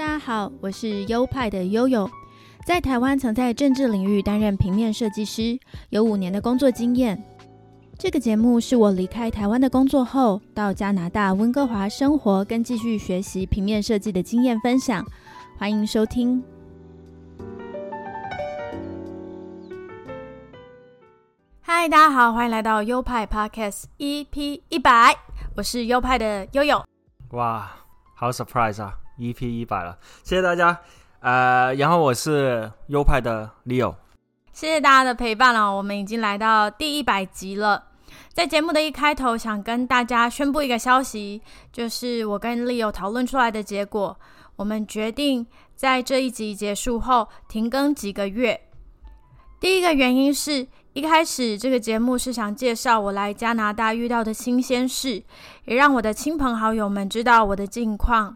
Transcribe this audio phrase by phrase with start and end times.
[0.00, 2.10] 大家好，我是优派的悠悠，
[2.64, 5.60] 在台湾曾在政治领域担任平面设计师，
[5.90, 7.22] 有五年的工作经验。
[7.98, 15.04] 这个节目是我离开台湾的工作后，到加拿大温哥华生活跟继续学习平面设计的经验分享，
[15.58, 16.42] 欢迎收听。
[21.60, 25.14] 嗨，大家好，欢迎来到优派 Podcast EP 一百，
[25.54, 26.82] 我是优派的悠悠。
[27.32, 27.70] 哇，
[28.14, 30.80] 好 surprise 啊！EP 一百了，谢谢大家。
[31.20, 33.94] 呃，然后我是优派的 Leo，
[34.52, 37.84] 谢谢大家的陪伴了，我们已经来到第一百集了。
[38.32, 44.18] 在节目的一开头，想跟大家宣布一个消息，就是我跟 Leo 讨论出来的结果，
[44.56, 48.58] 我们决定在这一集结束后停更几个月。
[49.60, 55.22] 第一个原因是一开始这个节目是想介绍我来加拿大遇到的新鲜事，
[55.66, 58.34] 也让我的亲朋好友们知道我的近况。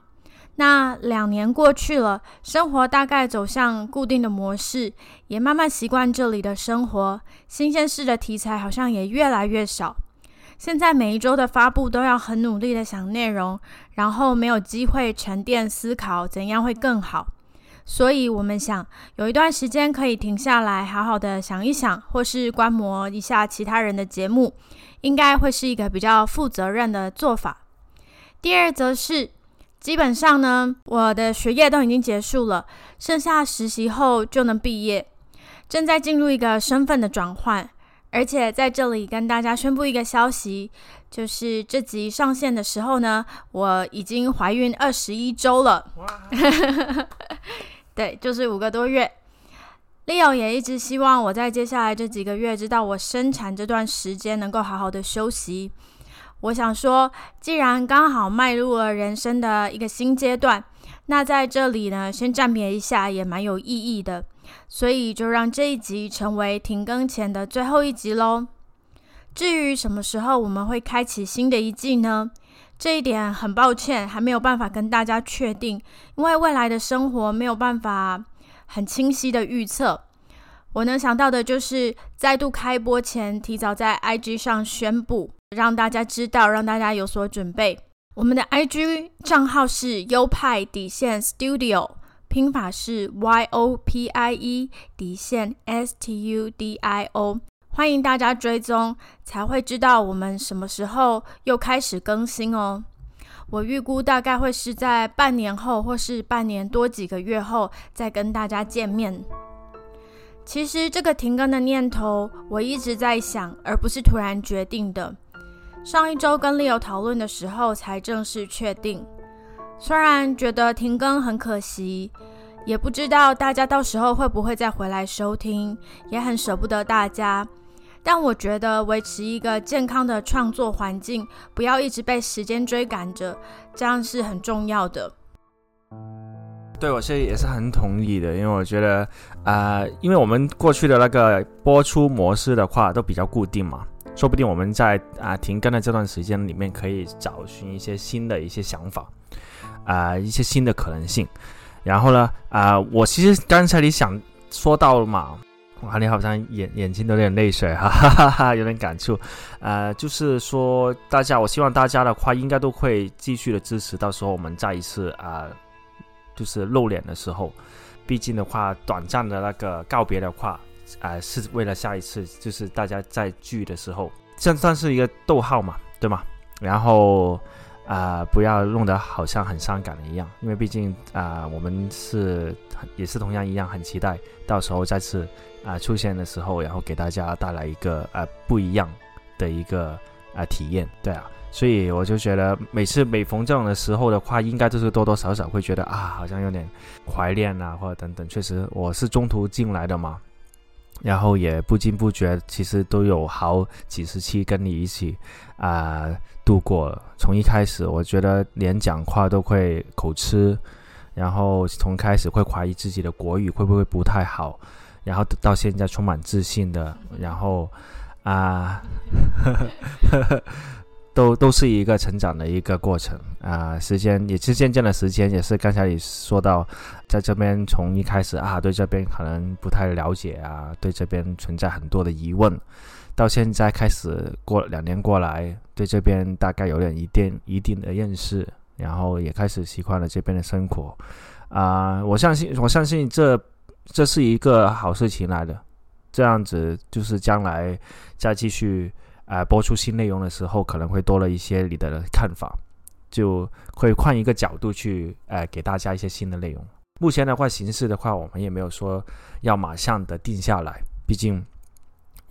[0.56, 4.92] 那两年过去了，生活大概走向固定的模式，
[5.27, 7.20] 也慢慢习惯这里的生活。
[7.48, 9.97] 新鲜事的题材好像也越来越少。
[10.56, 13.58] 现在每一周的发布都要很努力的想内容，
[13.94, 17.27] 然后没有机会沉淀思考怎样会更好。
[17.84, 24.55] 所以我们想有一段时间可以停下来，好好的想一想，或是观摩一下其他人的节目，
[25.00, 27.62] 应该会是一个比较负责任的做法。
[28.41, 29.30] 第二则是。
[29.85, 32.65] 基本上呢，我的学业都已经结束了，
[32.99, 35.07] 剩下实习后就能毕业，
[35.69, 37.69] 正在进入一个身份的转换。
[38.11, 40.71] 而且在这里跟大家宣布一个消息，
[41.11, 45.85] 就是这集上线的时候呢，我已经怀孕二十一周了。
[47.95, 49.12] 对，就是五个多月。
[50.07, 55.71] Leo 也一直希望我在接下来这几个月，直到我生产这段时间，能够好好的休息。
[56.44, 57.10] 我想说，
[57.41, 60.62] 既然刚好迈入了人生的一个新阶段，
[61.06, 64.22] 那在这里呢，先暂别一下也蛮有意义的。
[64.69, 68.47] 所以就让这一集成为停更前的最后一集喽。
[69.34, 72.31] 至于什么时候我们会开启新的一季呢？
[72.78, 75.81] 这一点很抱歉，还没有办法跟大家确定，
[76.16, 78.22] 因为未来的生活没有办法
[78.66, 79.99] 很清晰的预测。
[80.75, 85.31] 我能想到的就是再度开播前，提早在 IG 上宣布。
[85.54, 87.78] 让大家知道，让大家有所准备。
[88.15, 91.91] 我们的 IG 账号是优派底线 Studio，
[92.28, 98.94] 拼法是 Y O P I E 底线 S T U D I O，欢迎大家追踪，
[99.25, 102.84] 才会知道我们什么时候又开始更新哦。
[103.50, 109.25] 我预估大概会是在半年后，或是半年多几个月后再跟大家见面。
[110.44, 115.16] 其实这个停更的念头，我一直在想，而不是突然决定的。
[115.84, 119.06] 上一周跟 Leo 讨论的时候，才正式确定。
[119.78, 122.11] 虽然觉得停更很可惜，
[122.65, 125.77] 也不知道大家到时候会不会再回来收听，
[126.11, 127.47] 也很舍不得大家。
[128.03, 133.37] 但我觉得维持一个健康的创作环境，不要一直被时间追赶着，
[133.75, 135.12] 这样是很重要的。
[136.81, 139.06] 对，我是也是很同意的，因为我觉得，
[139.44, 143.87] 啊，因为我们过去的那个播出模式的话，都比较固定嘛。
[144.16, 149.06] 说不定我们在啊停更的这段时间里面，可以找寻一些新的一些想法，
[149.84, 151.26] 啊一些新的可能性。
[151.82, 154.20] 然后呢，啊我其实刚才你想
[154.50, 155.36] 说到了嘛，
[155.82, 159.19] 哇你好像眼眼睛都有点泪水哈，哈哈，有点感触。
[159.60, 165.46] 呃，就是说大家，我希望大家的话应该都会继续的支持，到时候我们再一次啊，
[166.34, 167.52] 就是露脸的时候，
[168.06, 170.58] 毕竟的话，短暂的那个告别的话。
[171.00, 176.22] 啊，是为了下一次，就是大家在聚的时候，这算是一个逗号嘛，对吗？
[176.61, 177.39] 然后
[177.87, 182.55] 啊，不要弄得好像很伤感一样，因为毕竟啊，我们是
[182.97, 185.29] 也是同样一样很期待，到时候再次
[185.64, 188.88] 啊出现的时候，然后给大家带来一个啊不一样
[189.37, 189.99] 的一个
[190.35, 196.69] 啊体验，对啊，所以我就觉得每次每逢这种的时候的话，应该就是多多少少会觉得啊，好像有点
[197.06, 200.19] 怀念啊，或者等等，确实我是中途进来的嘛。
[201.05, 205.15] 然后也不经不觉，其实都有好几十期跟你一起
[205.59, 206.09] 啊
[206.47, 206.99] 度过。
[207.19, 210.59] 从一开始，我觉得连讲话都会口吃，
[211.12, 214.59] 然后从开始会怀疑自己的国语会不会不太好，
[215.05, 217.71] 然后到现在充满自信的，然后
[218.23, 218.83] 啊。
[221.14, 226.66] 都都是一个成长的一个过程啊，时间也是渐渐的时间，也是刚才你说到，
[227.08, 232.61] 在这边从一开始啊，对这边可能不太了解啊，对这边存在很多的疑问，
[233.14, 238.46] 到现在开始过两年过来，对这边大概有点一定一定的认识，
[238.76, 240.96] 然后也开始习惯了这边的生活，
[241.49, 243.40] 啊，我相信我相信这
[243.84, 245.56] 这是一个好事情来的，
[246.10, 247.78] 这样子就是将来
[248.17, 248.93] 再继续
[249.26, 252.56] 啊播出新内容的时候，可能会多了一些你的看法，
[253.11, 256.65] 就会换一个角度去呃给大家一些新的内容。
[257.00, 259.05] 目前的话，形式的话，我们也没有说
[259.41, 261.44] 要马上的定下来，毕竟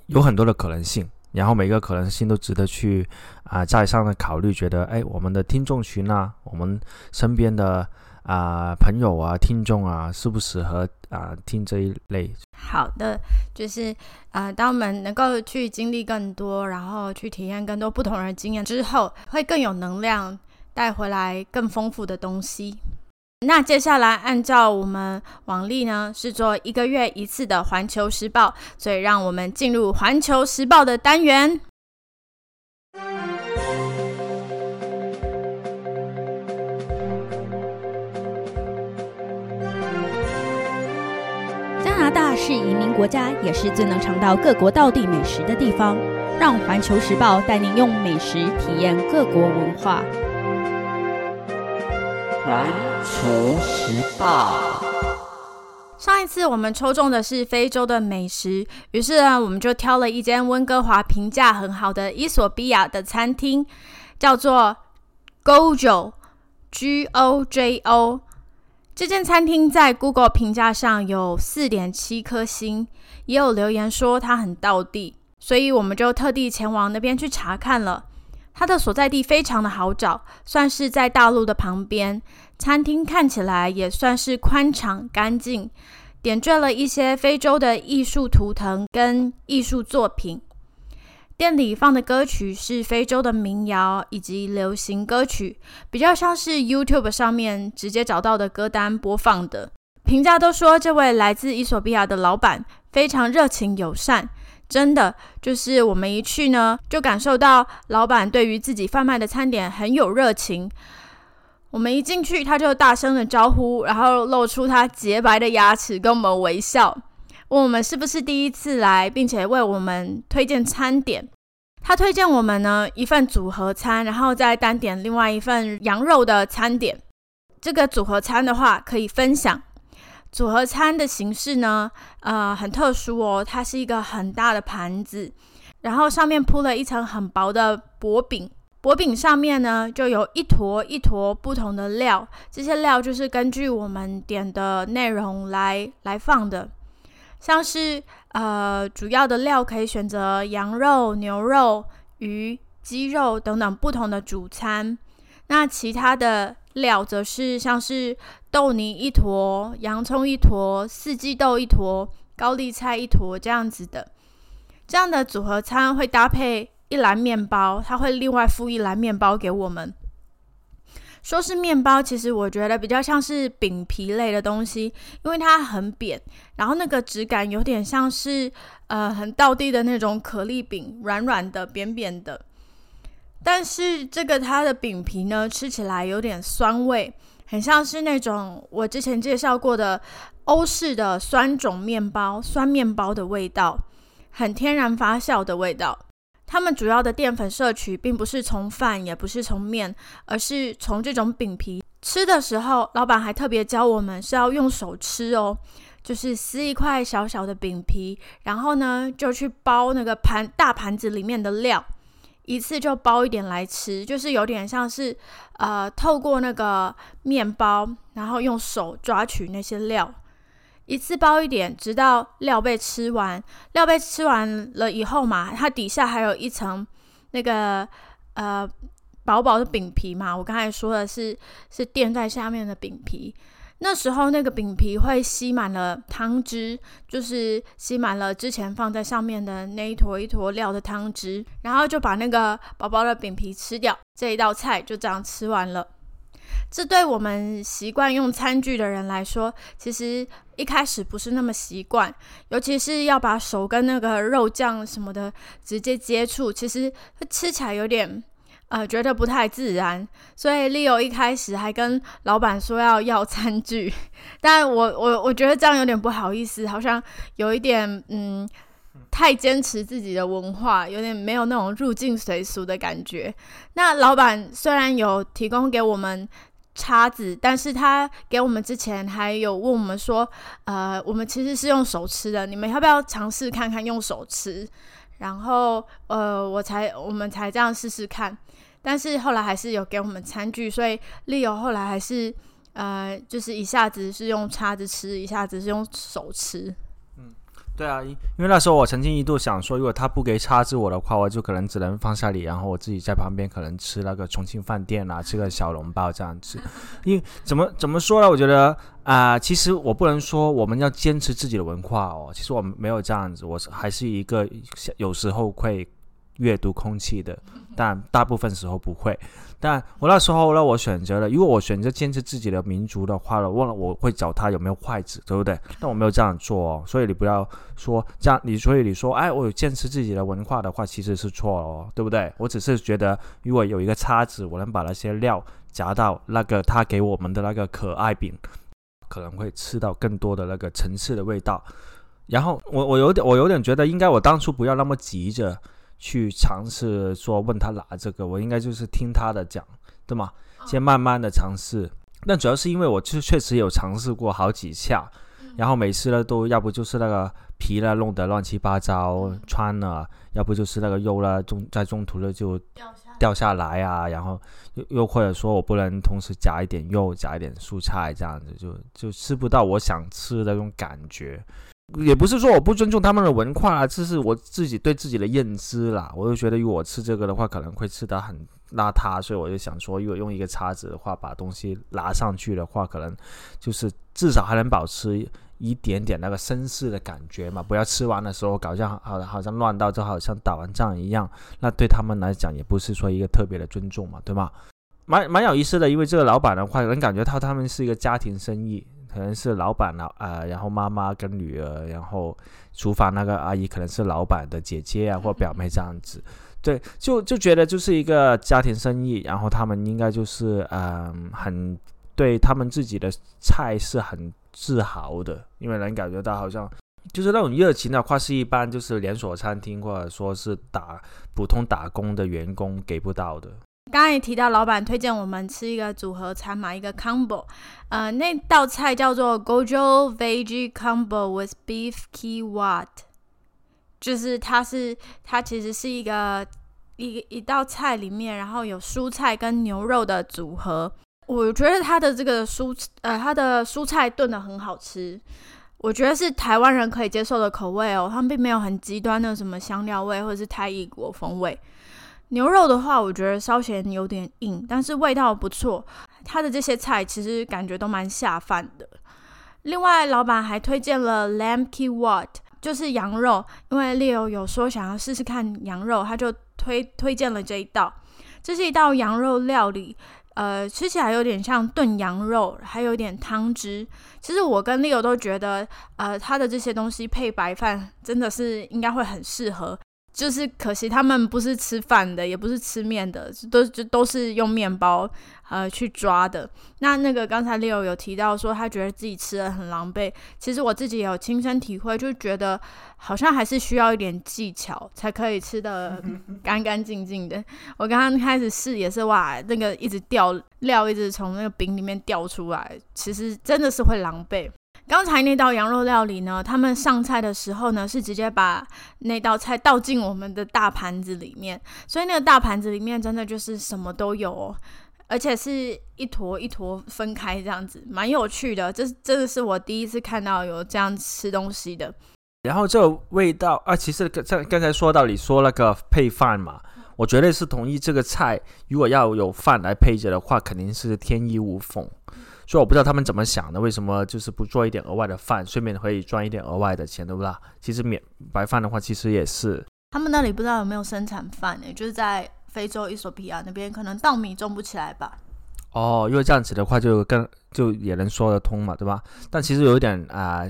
[0.07, 1.10] 有很多的可能性。
[1.34, 3.10] 然后每个可能性都值得去
[3.46, 6.80] 啊再三的考虑，觉得哎，我们的听众群啊，我们
[7.12, 7.89] 身边的
[8.24, 12.34] 啊朋友啊、听众啊，适不适合啊听这一类？
[12.58, 13.20] 好的，
[13.54, 13.96] 就是
[14.31, 20.38] 呃，当我们能够去经历更多，然后去体验更多不同的经验之后，会更有能量
[20.74, 22.78] 带回来更丰富的东西。
[23.46, 28.48] 那接下来按照我们往例呢，是做一个月一次的《环球时报》，
[28.78, 31.60] 所以让我们进入《环球时报》的单元。
[42.45, 45.95] 是移民国家，也是最能尝到各国道地美食的地方。
[46.38, 50.04] 让《环球时报》带您用美食体验各国文化。
[52.44, 52.68] 环
[53.01, 54.60] 球时报。
[55.98, 63.66] 上一次我们抽中的是非洲的美食，于是呢，我们就挑了一间温哥华评价很好的伊索比亚的餐厅，
[64.19, 64.75] 叫做
[65.46, 68.19] Gojo（G O J O）。
[68.95, 72.88] 这间餐厅在 Google 评价上有四点七颗星，
[73.25, 78.06] 也有留言说它很道地，所以我们就特地前往那边去查看了。
[78.54, 82.22] 它的所在地非常的好找，算是在大陆的旁边。
[82.60, 85.68] 餐厅看起来也算是宽敞干净，
[86.22, 90.39] 点缀了一些非洲的艺术图腾跟艺术作品。
[91.44, 95.60] 店里放的歌曲是非洲的民谣以及流行歌曲，
[95.90, 99.69] 比较像是 YouTube 上面直接找到的歌单播放的。
[100.06, 102.63] 评价都说这位来自伊索比亚的老板
[102.94, 104.30] 非常热情友善。
[104.69, 110.72] 真的就是我们一去呢，就感受到老板对于自己贩卖的餐点很有热情。
[111.72, 116.98] 我们一进去，他就大声的招呼，然后露出他洁白的牙齿跟我们微笑，
[117.53, 121.29] 问我们是不是第一次来，并且为我们推荐餐点。
[121.83, 127.00] 他推荐我们呢一份组合餐，然后再单点另外一份羊肉的餐点。
[127.61, 129.61] 这个组合餐的话可以分享。
[130.31, 131.91] 组合餐的形式呢，
[132.21, 133.45] 呃，很特殊哦。
[133.45, 135.31] 它是一个很大的盘子，
[135.81, 138.50] 然后上面铺了一层很薄的薄饼，
[138.81, 146.67] 薄饼上面呢就有一坨一坨不同的料，这些料就是根据我们点的内容来来放的，
[147.44, 151.84] 像是呃主要的料可以选择羊肉、牛肉、
[152.19, 154.98] 鱼、鸡肉等等不同的主餐，
[155.48, 156.56] 那其他的。
[156.74, 158.18] 料则是像是
[158.50, 164.12] 豆泥一坨、洋葱一坨、四季豆一坨、高丽菜一坨这样子的，
[164.88, 169.94] 这样的组合餐会搭配一篮面包，它会另外附一篮面包给我们。
[171.24, 176.22] 说是面包，其实我觉得比较像是饼皮类的东西，因为它很扁，
[176.58, 178.51] 然后那个质感有点像是
[178.88, 182.39] 呃很道地的那种可丽饼，软软的、扁扁的。
[183.42, 187.13] 但是这个它的饼皮呢，吃起来有点酸味，
[187.48, 190.00] 很像是那种我之前介绍过的
[190.46, 193.80] 欧式的酸种面包，酸面包的味道，
[194.32, 195.98] 很天然发酵的味道。
[196.53, 199.95] 他们主要的淀粉摄取并不是从饭，也不是从面，
[200.25, 201.83] 而是从这种饼皮。
[202.00, 205.57] 吃的时候，老板还特别教我们是要用手吃哦，
[206.03, 211.83] 就是撕一块小小的饼皮，然后呢就去包那个盘大盘子里面的料。
[212.43, 215.17] 一次就包一点来吃，就是有点像是，
[215.53, 220.13] 呃，透过那个面包，然后用手抓取那些料，
[220.86, 223.42] 一次包一点，直到料被吃完。
[223.72, 226.86] 料被吃完了以后嘛，它底下还有一层
[227.32, 227.88] 那个
[228.34, 228.70] 呃
[229.24, 230.36] 薄薄的饼皮嘛。
[230.36, 231.38] 我刚才说的是
[231.70, 233.34] 是垫在下面的饼皮。
[233.80, 245.86] 那时候那个饼皮会吸满了汤汁，就是吸满了之前放在上面的那一坨一坨料的汤汁，然后就把那个薄薄的饼皮吃掉，这一道菜就这样吃完了。
[246.72, 252.13] 这对我们习惯用餐具的人来说，其实一开始不是那么习惯，
[252.50, 255.31] 尤其是要把手跟那个肉酱什么的
[255.63, 256.91] 直接接触，其实
[257.29, 258.24] 吃起来有点。
[258.69, 263.93] 呃，觉得不太自然，所以 Leo 一开始还跟老板说要要餐具，
[264.41, 267.03] 但我我我觉得这样有点不好意思，好像
[267.36, 268.50] 有一点嗯，
[269.12, 273.33] 太坚持自己的文化，有点没有那种入境随俗的感觉。
[273.73, 276.27] 那老板虽然有提供给我们
[276.75, 280.27] 叉子，但是他给我们之前还有问我们说，
[280.65, 284.67] 呃，我们其实是用手吃的，你们要不要尝试看看用手吃？
[285.19, 288.35] 然后呃，我才我们才这样试试看，
[288.81, 292.33] 但是后来还是有给我们餐具，所以丽友后来还是
[292.73, 296.73] 呃，就是一下子是用叉子吃，一下子是用手吃。
[297.75, 306.60] 对啊，因因为那时候我曾经一度想说，如果他不给叉子我的话，我就可能只能放下你，然后我自己在旁边可能吃那个重庆饭店啊，吃个小笼包这样子。
[307.03, 308.30] 因怎么怎么说呢？
[308.30, 314.48] 我觉得啊，其实我不能说我们要坚持自己的文化哦，其实我们没有这样子，我是还是一个
[314.98, 315.88] 有时候会
[316.38, 317.36] 阅读空气的，
[317.75, 319.18] 但大部分时候不会。
[319.60, 325.58] 但我那时候呢，我选择了，如果我选择坚持自己的民族的话了，忘了我会找他有没有筷子，对不对？
[325.80, 332.34] 但我没有这样做哦，所以你不要说这样，你所以你说，哎，我有坚持自己的文化的话，其实是错哦，对不对？
[332.38, 338.34] 我只是觉得，如果有一个叉子，我能把那些料夹到那个他给我们的那个可爱饼，
[339.08, 341.63] 可能会吃到更多的那个层次的味道。
[342.27, 345.58] 然后我我有点我有点觉得，应该我当初不要那么急着。
[345.97, 349.65] 去尝试说问他拿这个，我应该就是听他的讲，
[350.05, 350.31] 对吗？
[350.65, 351.89] 先慢慢的尝试。
[352.25, 355.09] 但主要是因为我就确实有尝试过好几下，
[355.57, 362.57] 然后每次呢都要不就是那个皮呢弄得乱七八糟穿了，要不就是那个肉呢中在中途呢就
[363.19, 364.39] 掉下来啊，然后
[364.75, 371.43] 又又或者说我不能同时夹一点肉夹一点蔬菜这样子，就就吃不到我想吃的那种感觉。
[372.06, 376.12] 也不是说我不尊重他们的文化啊，这是我自己对自己的认知啦。
[376.16, 378.36] 我就觉得，如果我吃这个的话，可能会吃得很
[378.72, 383.16] 邋遢，所以我就想说，如果用一个叉子的话，把东西拿上去的话，可能
[383.60, 385.28] 就是至少还能保持
[385.60, 387.62] 一点点那个绅士的感觉嘛。
[387.62, 394.50] 不要吃完的时候，搞像好好像乱到，就好像打完仗一样，那对他们来讲也不是说一个特别的尊重嘛，对吗？
[395.06, 398.88] 蛮蛮有意思的，因为这个老板的话，能感觉到他们是一个家庭生意。
[399.13, 402.36] 可能是老板老啊，然后妈妈跟女儿，然后
[402.74, 406.24] 厨房那个阿姨可能是老板的姐姐啊或表妹这样子，
[406.62, 411.77] 对，就就觉得就是一个家庭生意，然后他们应该就是嗯很
[412.15, 416.70] 对他们自己的菜是很自豪的，因为能感觉到好像
[417.12, 421.01] 就是那种热情的话是一般就是连锁餐厅或者说是打
[421.36, 423.51] 普通打工的员工给不到的。
[423.93, 427.45] 刚刚也提到，老板推荐我们吃一个组合餐嘛，一个 combo，
[427.89, 432.88] 呃，那道菜叫做 Gojo Veggie Combo with Beef Kiwat，
[434.01, 436.43] 就是它是它其实是一个
[436.95, 440.91] 一一道菜里面，然后有蔬菜跟牛肉的组合。
[441.27, 445.21] 我觉得它的这个蔬呃它的蔬菜炖的很好吃，
[445.77, 451.55] 我觉得是台湾人可以接受的口味哦，他们并没有很极端的什么香料味或者是泰异国风味。
[452.30, 455.86] 牛肉的话，我觉得稍嫌有点硬，但是味道不错。
[456.25, 458.89] 它的这些菜其实感觉都蛮下饭的。
[459.63, 462.27] 另外，老板还推荐了 lamb kiwat，
[462.60, 467.94] 就是羊肉，因为 Leo 有说想要试试看羊肉，他就推推荐了这一道。
[468.42, 469.96] 这是一道羊肉料理，
[470.34, 473.88] 呃，吃起来有点像炖羊肉，还有点汤汁。
[474.20, 475.65] 其实我跟 Leo 都觉得，
[475.96, 479.80] 呃，他的这些东西配白饭真的是应该会很适合。
[480.13, 485.10] 就是可惜他们不是吃饭的，也不是吃面的，都就都是用面包
[485.50, 486.48] 呃去抓的。
[486.79, 492.62] 那那个刚才 Leo 有提到说他觉得自己吃的很狼狈，其实我自己也有亲身体会，就觉得
[492.98, 496.00] 好像还是需要一点技巧才可以吃的
[496.43, 497.43] 干干净净的。
[497.77, 504.51] 我刚刚开始试也是哇，那个一直掉料一直从那个饼里面掉出来，其实真的是会狼狈。
[504.93, 508.63] 刚才那道羊肉料理呢，他们上菜的时候呢，是直接把
[509.00, 514.55] 那道菜倒进我们的大盘子里面，所以那个大盘子里面真的就是什么都有，哦，
[515.07, 518.71] 而且是一坨一坨分开这样子，蛮有趣的。
[518.71, 521.91] 这真的是我第一次看到有这样吃东西的。
[522.43, 526.62] 然后这个味道啊，其实刚刚才说到你说那个配饭嘛，
[526.97, 531.89] 我绝对是同意这个菜，如果要有饭来配着的话，肯定是天衣无缝。
[532.47, 537.31] 所以我不知道他们怎么想的，为什么就是不做一点额外的饭，顺便可以赚一点额外的钱，对不对？
[537.59, 539.65] 其实免白饭的话，其实也是。
[539.91, 541.71] 他们那里不知道有没有生产饭呢？
[541.73, 545.17] 就是在非洲伊索比亚那边，可能稻米种不起来吧。
[545.71, 549.01] 哦，因为这样子的话，就更就也能说得通嘛，对吧？
[549.29, 550.43] 但其实有一点啊，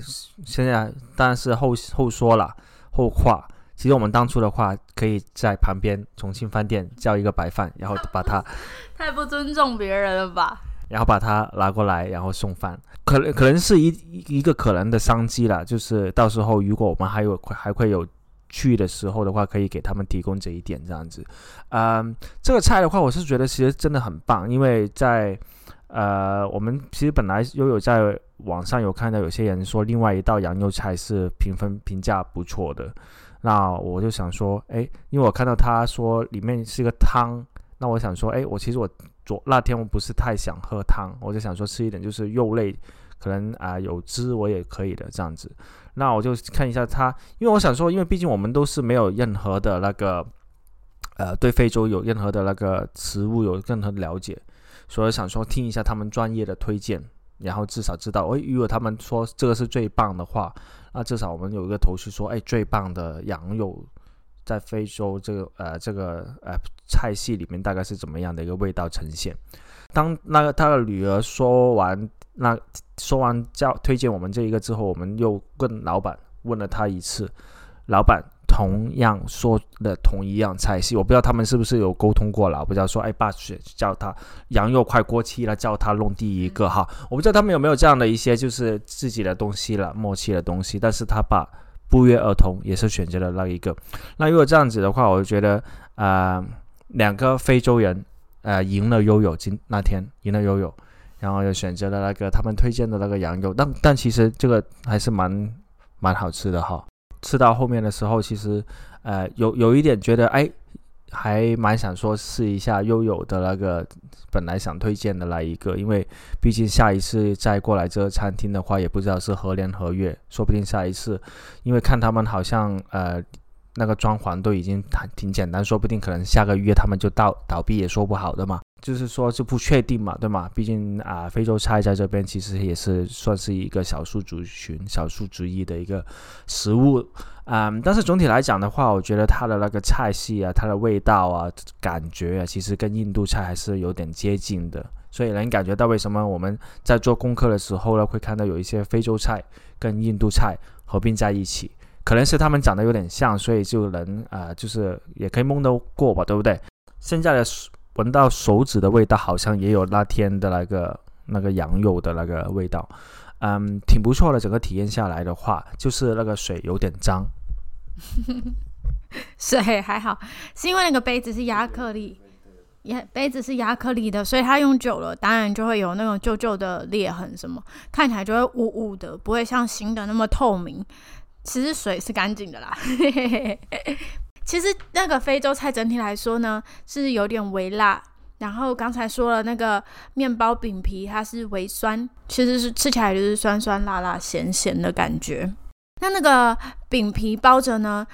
[0.46, 2.56] 现在当然是后后说了
[2.92, 3.48] 后话。
[3.76, 8.42] 其实我们当初的话，可以在旁边重庆饭店叫一个白饭，然后把它。
[8.96, 10.62] 太不尊重别人了吧？
[10.94, 13.88] 然后把它拿过来，然后送饭，可能可能是一
[14.28, 15.66] 一个可能的商机了。
[15.66, 18.06] 就是到时候如果我们还有还会有
[18.48, 21.26] 去的时候的话，可以给他们提供这一点这样子。
[21.70, 25.36] 嗯，这个菜的话，我是觉得其实真的很棒，因为在
[25.88, 32.94] 呃，我们其实本来又有在网上有看到有些人说另外一道羊肉菜是评分评价不错的，
[33.42, 37.44] 那我就想说，哎，因为我看到他说里面是一个汤，
[37.78, 38.88] 那我想说，哎，我其实我
[39.26, 42.74] 昨那天我不是太想喝汤，我就想说吃一点就是肉类，
[43.20, 45.52] 可能啊有汁我也可以的这样子。
[45.96, 50.26] 那我就看一下它，因为我想说，因为毕竟我们都是没有任何的那个，
[51.18, 54.42] 呃，对非洲有任何的那个食物有任何了解。
[54.88, 57.04] 所以想说听一下他们专业的推荐，
[57.38, 60.54] 然后至少知道，哎，如果他们说这个是最棒的话，
[60.94, 63.84] 那至少我们有一个头绪说，哎，最棒的羊肉
[64.46, 66.58] 在非洲这个呃这个呃
[66.88, 69.36] 菜系里面大概是怎么样的一个味道呈现。
[69.92, 72.58] 当那个他的女儿说完那
[72.98, 77.30] 说完叫推荐我们这一个之后，我们又跟老板问了他一次，
[77.88, 78.24] 老板。
[78.46, 82.60] 同样说的同一样菜系，我不知道他们是不是有沟通过了。
[82.60, 83.32] 我不知道说，哎，爸
[83.76, 84.16] 叫他
[84.50, 86.88] 羊肉快过期了，叫他弄第一个哈。
[87.10, 90.80] 我不知道他们有没有这样的一些就是自己的东西了，默契的东西。
[90.80, 91.50] 但是他爸
[91.94, 93.76] 不约而同也是选择了那一个。
[94.18, 96.44] 那如果这样子的话，我就觉得啊，
[96.88, 98.04] 两个非洲人
[98.42, 100.74] 呃赢了悠悠今那天赢了悠悠，
[101.20, 103.54] 然后又选择了那个他们推荐的那个羊肉。
[103.54, 105.54] 但但其实这个还是蛮
[106.00, 106.84] 蛮好吃的哈。
[107.22, 108.64] 吃到后面的时候，其实，
[109.04, 110.50] 呃，有有一点觉得，哎，
[111.14, 113.88] 还蛮想说试一下悠悠的那个
[114.32, 116.06] 本来想推荐的那一个，因为
[116.42, 121.22] 毕竟下一次再过来这个餐厅的话，也不知道是何年何月，说不定下一次，
[121.62, 123.24] 因为看他们好像，呃，
[123.76, 128.62] 那个装潢都已经挺挺简单，说不定可能下个月他们就倒倒闭也说不好的嘛。
[128.82, 130.50] 就是说就不确定嘛，对吗？
[130.54, 136.06] 毕竟啊，非洲菜在这边其实也是算是一个少数族群、少数族裔的一个
[136.48, 137.02] 食物，
[137.46, 149.42] 嗯，但是总体来讲的话，我觉得它的那个菜系啊，它的味道啊，感觉啊，其实跟印度菜还是有点接近的，所以能感觉到为什么我们在做功课的时候呢，会看到有一些非洲菜
[149.80, 151.72] 跟印度菜合并在一起，
[152.04, 156.60] 可能是他们长得有点像，所以就能啊，就是也可以蒙得过吧，对不对？
[157.00, 157.46] 现在的。
[157.98, 162.90] 闻到手指的味道，好像也有那天的那个那个羊肉的那个味道，
[163.38, 164.40] 嗯，挺不错的。
[164.40, 167.24] 整个体验下来的话，就是那个水有点脏，
[169.38, 170.18] 水还好，
[170.56, 172.20] 是因为那个杯子是亚克力，
[172.82, 180.84] 也杯子是亚克力的，所以它用久了，当然就会有那种旧旧的裂痕，什么看起来就会雾雾的，不会像新的那么透明。
[181.44, 182.78] 其实水是干净的啦。
[184.46, 188.02] 其实那个非洲菜整体来说呢，是有点微辣。
[188.40, 189.82] 然后刚才说了那个
[190.16, 195.50] 面包饼皮，它是微酸，其实是吃起来就是酸酸辣辣咸咸的感觉。
[196.02, 196.58] 那那个
[196.90, 198.06] 饼皮包着呢，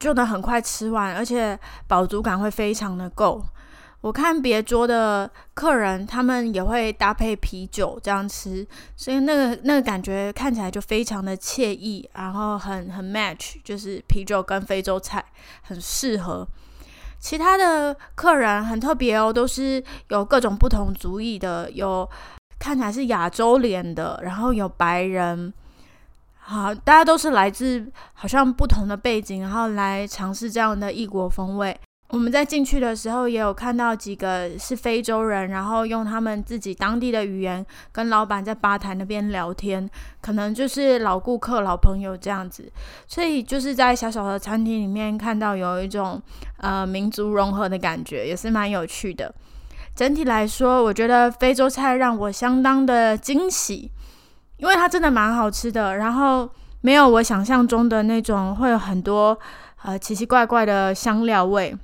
[0.00, 3.44] 就能很快吃完，而且饱足感会非常的够。
[4.00, 15.24] 我看别桌的客人，他们也会搭配啤酒这样吃，所以那个那个感觉看起来就非常的惬意，然后很很 match，就是啤酒跟非洲菜
[15.62, 16.46] 很适合。
[17.18, 22.08] 其他的客人很特别哦，都是有各种不同族裔的，有
[22.60, 25.52] 看起来是亚洲脸的，然后有白人，
[26.38, 31.76] 好，大家都是来自好像不同的背景，然后来尝试这样的异国风味。
[32.10, 39.86] 我们在进去的时候也有看到几个是非洲人，然后用他们自己当地的语言跟老板在吧台那边聊天，
[40.22, 42.72] 可能就是老顾客、老朋友这样子。
[43.06, 46.20] 所以就是在小小的餐厅里面看到有一种
[46.56, 49.34] 呃民族融合的感觉，也是蛮有趣的。
[49.94, 53.90] 整体来说，我觉得非洲菜让我相当的惊喜，
[54.56, 56.48] 因为它真的蛮好吃的，然后
[56.80, 59.38] 没有我想象中的那种会有很多
[59.82, 61.76] 呃奇奇怪怪的香料味。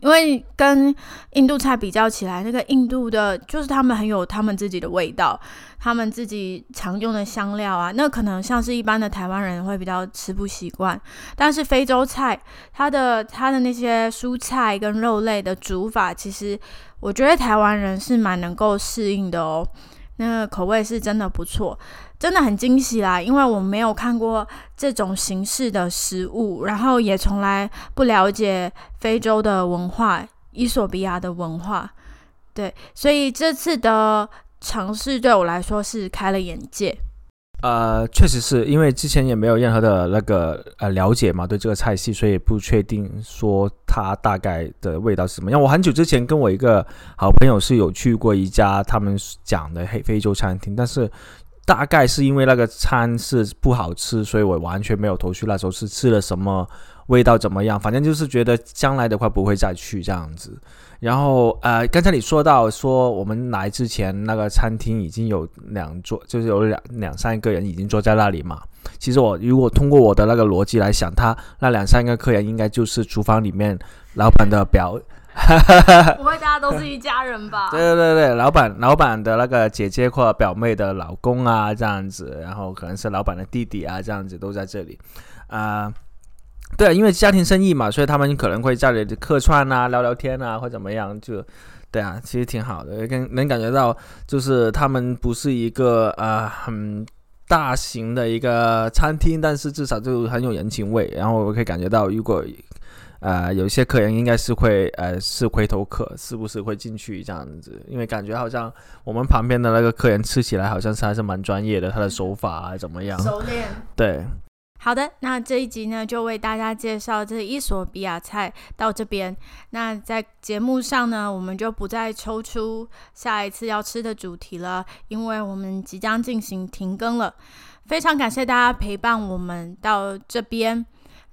[0.00, 0.94] 因为跟
[1.32, 5.38] 印度菜比较起来，那个印度的，就是他们很有他们自己的味道，
[5.78, 11.00] 他们自己常用的香料啊，那可能像是一般的台湾人会比较吃不习惯。
[11.34, 12.40] 但是非洲菜，
[12.72, 16.58] 它的它的那些蔬菜跟肉类的煮法，其实
[17.00, 19.66] 我觉得台湾人是蛮能够适应的哦。
[20.22, 21.78] 那个口味是真的不错。
[22.18, 31.90] 真的很惊喜啦，因为我没有看过这种形式的食物，然后也从来不了解非洲的文化、伊索比亚的文化，
[32.54, 34.28] 对，所以这次的
[34.60, 36.96] 尝试对我来说是开了眼界。
[37.62, 45.60] 呃，确实是因为之前也没有任何的那个呃了解嘛，对这个菜系，所以不确定说它大概的味道是什么样。
[45.60, 51.10] 我很久之前跟我一个好朋友是有去过一家他们讲的黑非洲餐厅，但是。
[51.64, 55.46] 大概是因为那个餐是不好吃，所以我完全没有头绪。
[55.46, 56.68] 那时候是吃了什么，
[57.06, 60.60] 味道怎么样，反正就是觉得将来的话不会再去这样子。
[61.02, 68.62] 然后呃，刚才你说到说我们来之前那个餐厅已经有两桌，就是有两两三个人已经坐在那里嘛。
[69.00, 73.76] 其实我如果通过我的那个逻辑来想，他那两三个客人应该就是厨房里面
[74.14, 74.96] 老板的表。
[76.18, 77.70] 不会，大家都是一家人吧？
[77.72, 84.96] 对对对对，老板老板的那个姐姐或表妹的老公啊，这样子，然后可能是老板的弟弟啊，这样子都在这里，
[85.48, 85.92] 啊，
[86.76, 91.44] 对啊，因为家庭生意嘛，所以他们可能会在这里客串啊，聊聊天啊，或怎么样，就
[91.90, 97.06] 对啊，其实挺好的，跟能感觉到，就是他们不是一个呃很
[97.46, 102.44] 大型的一个餐厅，但是至少就很有人情味，然后我可以感觉到，如果。
[103.24, 107.80] 呃，有一些客人应该是会，呃，是回头客，是不是会进去这样子？
[107.86, 108.68] 因为感觉好像
[109.04, 113.16] 我们旁边的那个客人吃起来好像是还是蛮专业的，他的手法啊怎么样？
[113.22, 113.68] 熟练。
[113.94, 114.24] 对。
[114.84, 119.34] 好的，那这一集呢，就为大家介绍这伊索比亚菜到这边。
[119.70, 127.32] 那在节目上呢，我们就不再抽出下一次要吃的主题了，因为我们即将进行停更了。
[127.86, 130.84] 非常感谢大家陪伴我们到这边。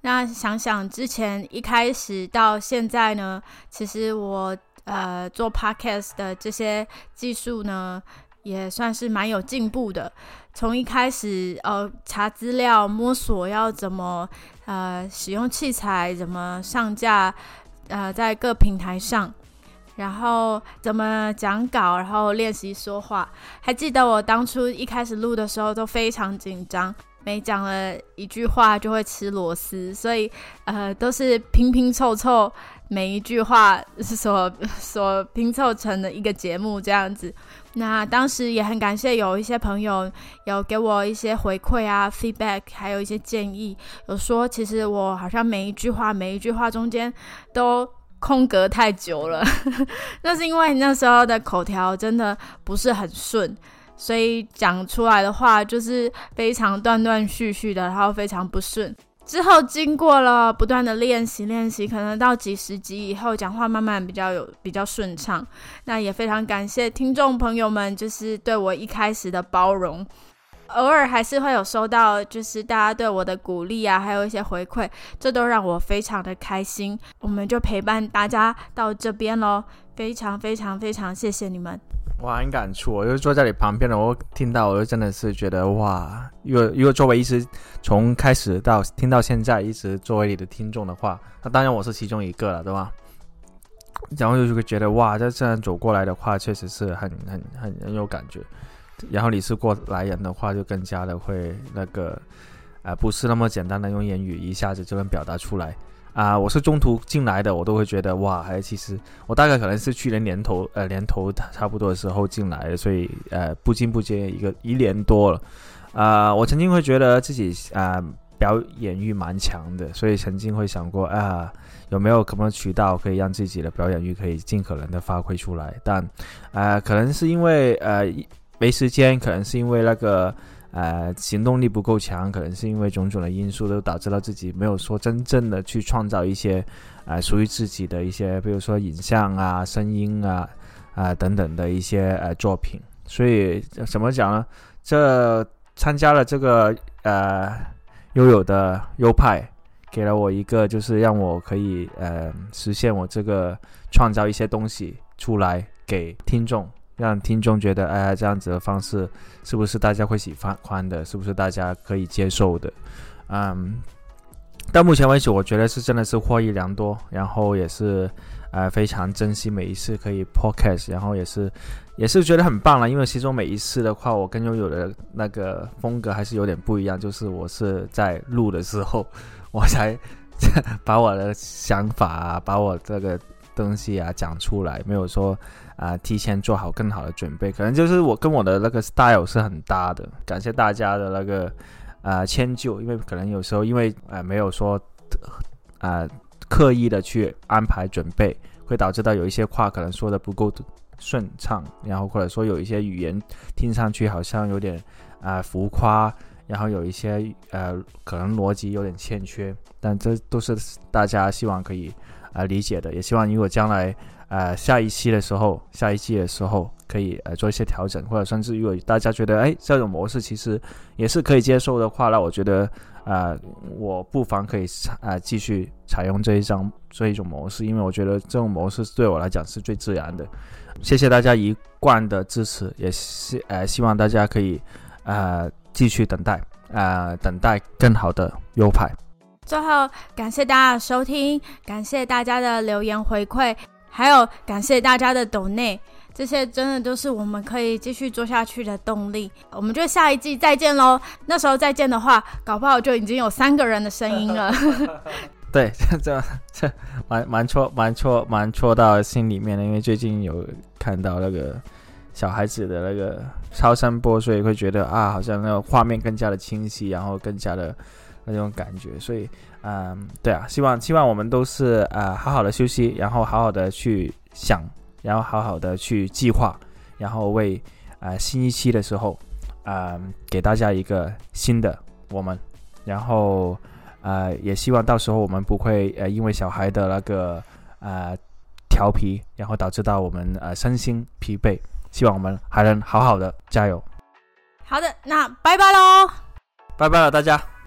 [0.01, 7.99] 那想想之前一开始到现在呢，其实我呃做 podcast 的这些技术呢，
[8.43, 10.11] 也算是蛮有进步的。
[10.53, 14.27] 从一开始呃查资料、摸索要怎么
[14.65, 17.33] 呃使用器材、怎么上架
[17.87, 19.33] 呃在各平台上，
[19.95, 23.29] 然后怎么讲稿，然后练习说话。
[23.61, 26.93] 还记得我当初一开始录的时候都非常紧张。
[27.25, 30.31] 每讲了一句话就会吃螺丝，所以
[30.63, 32.51] 呃都是拼拼凑凑，
[32.89, 37.33] 每一句话所所 拼凑成的一个节目这样子。
[37.73, 40.11] 那当时也很感谢有一些朋友
[40.45, 47.13] 有给我一些回馈啊，feedback，还有一些建议，有说其实我好像每一句话每一句话中间
[47.53, 47.87] 都
[48.19, 49.43] 空格太久了，
[50.23, 53.55] 那是因为那时候的口条真的不是很顺。
[53.95, 58.95] 所以讲出来的话就是非常断断续续的，然后非常不顺。
[59.29, 65.45] 之后经过了不断的练习，练习可能到几十集以后，讲话慢慢比较有比较顺畅。
[65.85, 70.03] 那也非常感谢听众朋友们，就是对我一开始的包容。
[70.69, 74.89] 偶尔还是会有收到，就是大家对我的鼓励啊，还有一些回馈，
[75.19, 76.97] 这都让我非常的开心。
[77.19, 79.63] 我们就陪伴大家到这边喽，
[79.95, 81.79] 非常非常非常谢谢你们。
[82.21, 86.29] 我很感触，我就坐在你旁边的，我听到，我就真的是觉得哇！
[86.43, 87.45] 如果如果作为一直
[87.81, 92.91] 从开始到听到现在，一直作为你的听众的话，那当然我是其中一个了，对吧？
[94.17, 98.41] 然后就会觉得哇，这这样走过来的话，确实是很很很很有感觉。
[99.09, 102.21] 然后你是过来人的话，就更加的会那个，
[102.81, 105.73] 呃，不是那么简单的用言语一下子就能表达出来。
[106.13, 115.41] 啊，我是中途进来的，我都会觉得哇，还其实我大概可能是去年年头，呃，年头差不多的时候进来的，所以呃，不经不觉一个一年多了。
[115.93, 118.03] 啊，我曾经会觉得自己啊
[118.37, 121.51] 表演欲蛮强的，所以曾经会想过啊，
[121.89, 125.73] 有没有什么渠道可以让自己的表演欲可以尽可能的发挥出来？
[125.83, 126.07] 但
[126.51, 128.05] 啊，可能是因为呃
[128.57, 130.33] 没时间，可能是因为那个。
[130.71, 136.63] 呃，行动力不够强，可能是因为种种的因素，都导致了自己没有说真正的去创造一些，
[137.05, 140.47] 呃，属于自己的一些，比如说影像啊、声音啊、
[140.93, 142.79] 啊等等的一些呃作品。
[143.05, 144.45] 所以怎么讲呢？
[144.83, 145.43] 这
[145.75, 147.51] 参加了这个呃
[148.13, 149.41] 悠悠的优派，
[149.91, 153.57] 给了我一个就是让我可以呃实现我这个
[153.91, 156.69] 创造一些东西出来给听众。
[156.99, 159.09] 让听众觉得，哎，这样子的方式
[159.43, 161.03] 是不是大家会喜欢宽的？
[161.05, 162.71] 是不是大家可以接受的？
[163.29, 163.81] 嗯，
[164.71, 168.09] 到目前为止，我觉得是真的是获益良多，然后也是
[168.51, 171.51] 呃非常珍惜每一次可以 podcast，然后也是
[171.95, 172.89] 也是觉得很棒了。
[172.89, 179.07] 因为其中每一次的话，我跟悠悠的那个风格还是有点不一样，就是我是在录的时候，
[179.51, 179.97] 我才
[180.83, 183.19] 把我的想法，把我这个
[183.63, 185.37] 东西啊讲出来，没有说。
[185.79, 190.05] 啊，提前做好更好的准备，可能就是我跟我的那个 style 是很搭的。
[190.25, 191.49] 感谢大家的那个
[192.01, 194.77] 啊迁就，因为可能有时候因为呃没有说
[195.77, 196.05] 啊
[196.49, 200.51] 刻意的去安排准备，会导致到有一些话可能说的不够
[200.97, 203.17] 顺畅，然后或者说有一些语言
[203.55, 204.77] 听上去好像有点
[205.21, 206.13] 啊浮夸，
[206.45, 210.57] 然后有一些呃可能逻辑有点欠缺，但这都是
[210.91, 211.89] 大家希望可以
[212.33, 213.95] 啊理解的，也希望如果将来。
[214.31, 220.61] 呃，下一期的时候，下一季的时候，可以呃做一些调整，或者甚至如果大家觉得哎这种模式其实
[220.97, 222.69] 也是可以接受的话，那我觉得
[223.05, 223.35] 啊、
[223.79, 224.67] 我不妨可以
[225.01, 230.23] 啊、继续采用这一张这一种模式，因为我觉得这种模式对我来讲是最自然的。
[230.83, 234.61] 谢谢大家一贯的支持，也希呃希望大家可以
[235.05, 236.39] 呃继续等待
[236.71, 238.87] 呃等待更好的优派。
[239.49, 243.55] 最后，感谢大家的收听，感谢大家的留言回馈，
[243.89, 245.79] 还有感谢大家的抖内，
[246.13, 249.31] 这些真的都是我们可以继续做下去的动力。
[249.49, 251.01] 我们就下一季再见喽！
[251.25, 254.53] 那时候再见的话，搞不好就已经有三个人的声音了。
[255.51, 256.71] 对，这这这
[257.07, 261.59] 蛮蛮戳蛮戳蛮戳到心里面的，因为最近有看到那个
[262.13, 263.19] 小孩子的那个
[263.51, 267.75] 超声波，所以会觉得啊，好像那个画面更加的清晰，然后更加的
[268.25, 269.29] 那种感觉，所以
[269.61, 274.61] 嗯，对啊，希望希望我们都是啊、好好的休息，然后好好的去想，
[275.01, 276.55] 然后好好的去计划，
[276.97, 277.61] 然后为
[277.99, 279.17] 啊、新一期的时候
[279.63, 281.77] 啊、给大家一个新的
[282.11, 282.37] 我们，
[282.85, 283.57] 然后。
[284.01, 287.43] 呃，也希望到时候我们不会呃因为小孩的那个
[287.79, 288.15] 呃
[288.69, 291.59] 调皮，然后导致到我们呃身心疲惫。
[291.91, 293.83] 希望我们还能好好的加油，
[294.63, 296.09] 好的，那拜拜喽。
[296.77, 297.58] 拜拜了大家。